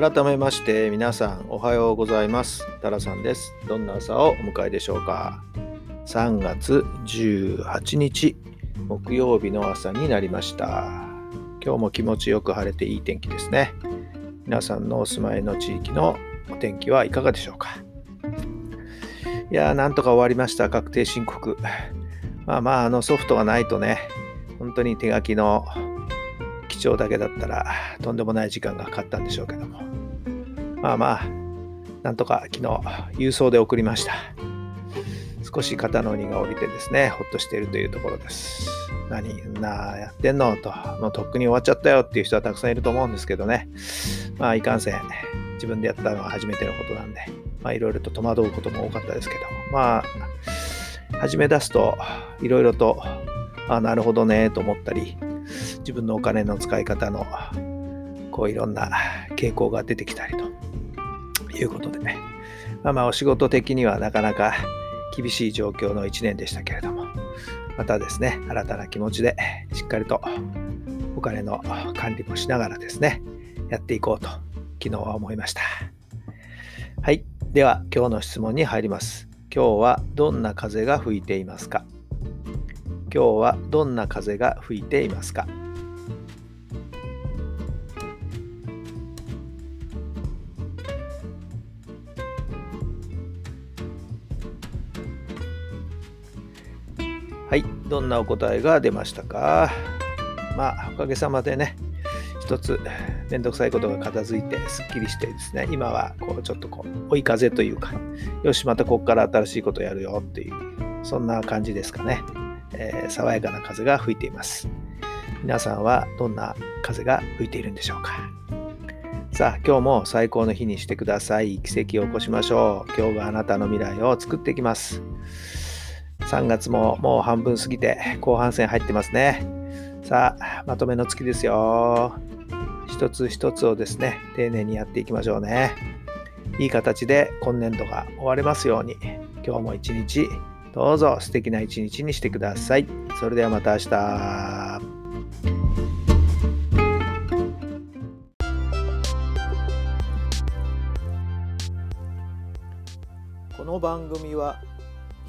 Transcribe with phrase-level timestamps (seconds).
[0.00, 2.64] 改めまして皆さんおはようございます。
[2.80, 3.52] タラさんです。
[3.66, 5.42] どんな朝をお迎えでしょうか。
[6.06, 8.36] 3月18日
[8.86, 10.84] 木曜日の朝になりました。
[11.60, 13.74] 今日も気持ちよく晴れていい天気ですね。
[14.46, 16.16] 皆さんのお住まいの地域の
[16.48, 17.78] お天気はいかがでしょうか。
[19.50, 20.70] いやーなんとか終わりました。
[20.70, 21.58] 確定申告。
[22.46, 23.98] まあまああのソフトがないとね
[24.60, 25.66] 本当に手書きの
[26.78, 27.66] 記帳だけだったら
[28.00, 29.82] とんでもない時間がかかったんでしょうけども。
[30.80, 31.24] まあまあ
[32.04, 32.62] なんとか昨日
[33.18, 34.14] 郵送で送りました。
[35.52, 38.70] 少し肩の荷が下りてですねほっとしているというところです。
[39.10, 40.56] 何なやってんの？
[40.56, 43.68] ともうとっくに終わっちゃったよっていう人はたくさんいると思うんですけどね。
[44.38, 45.00] まあいかんせん
[45.54, 47.20] 自分でやったのは初めてのことなんで。
[47.60, 49.40] まあいろいろと戸惑うことも多かったですけど
[49.72, 50.04] ま
[51.10, 51.98] あ始め出すと
[52.40, 53.02] いろいろと
[53.68, 55.16] あなるほどねと思ったり
[55.78, 57.26] 自分のお金の使い方の
[58.30, 58.90] こういろんな
[59.36, 60.48] 傾向が出てきたりと。
[61.56, 61.98] いうことで。
[61.98, 62.16] ね
[62.84, 64.54] まあまあお仕事的にはなかなか
[65.16, 67.06] 厳しい状況の1年でしたけれども。
[67.76, 69.36] またですね新たな気持ちで
[69.72, 70.20] しっかりと
[71.16, 71.60] お金の
[71.96, 73.22] 管理もしながらですね
[73.70, 74.42] やっていこうと昨
[74.90, 75.62] 日は思いました。
[77.02, 77.24] はい。
[77.52, 79.28] では今日の質問に入ります。
[79.52, 81.84] 今日はどんな風が吹いていますか？
[83.12, 85.46] 今日はどんな風が吹いていますか？
[97.48, 99.70] はい、どんなお答えが出ましたか？
[100.54, 101.76] まあ、おかげさまでね、
[102.42, 102.78] 一つ
[103.30, 107.94] めんどくさいことが片付いてすっきりしてですね、今はこうちょっとこう追い風というか、
[108.42, 110.52] よし、またここから新しいことやるよっていう、
[111.02, 112.20] そんな感じですかね。
[112.74, 114.68] えー、爽やかな風が吹いています。
[115.42, 118.30] 皆さんはどんな風が吹いているんでしょうか？
[119.32, 121.60] さあ、今日も最高の日にしてください。
[121.60, 122.92] 奇跡を起こしましょう。
[123.00, 125.02] 今日があなたの未来を作っていきます。
[126.20, 129.46] 3月ももう半分過ぎて後半戦入ってますね。
[130.02, 132.14] さあ、まとめの月ですよ。
[132.86, 135.72] 一つ一つをですね、丁寧にやっていきましょうね。
[136.58, 138.96] いい形で今年度が終われますように、
[139.46, 140.28] 今日も一日
[140.74, 142.86] どうぞ素敵な一日にしてください。
[143.20, 144.80] それではまた明日。
[153.56, 154.60] この番組は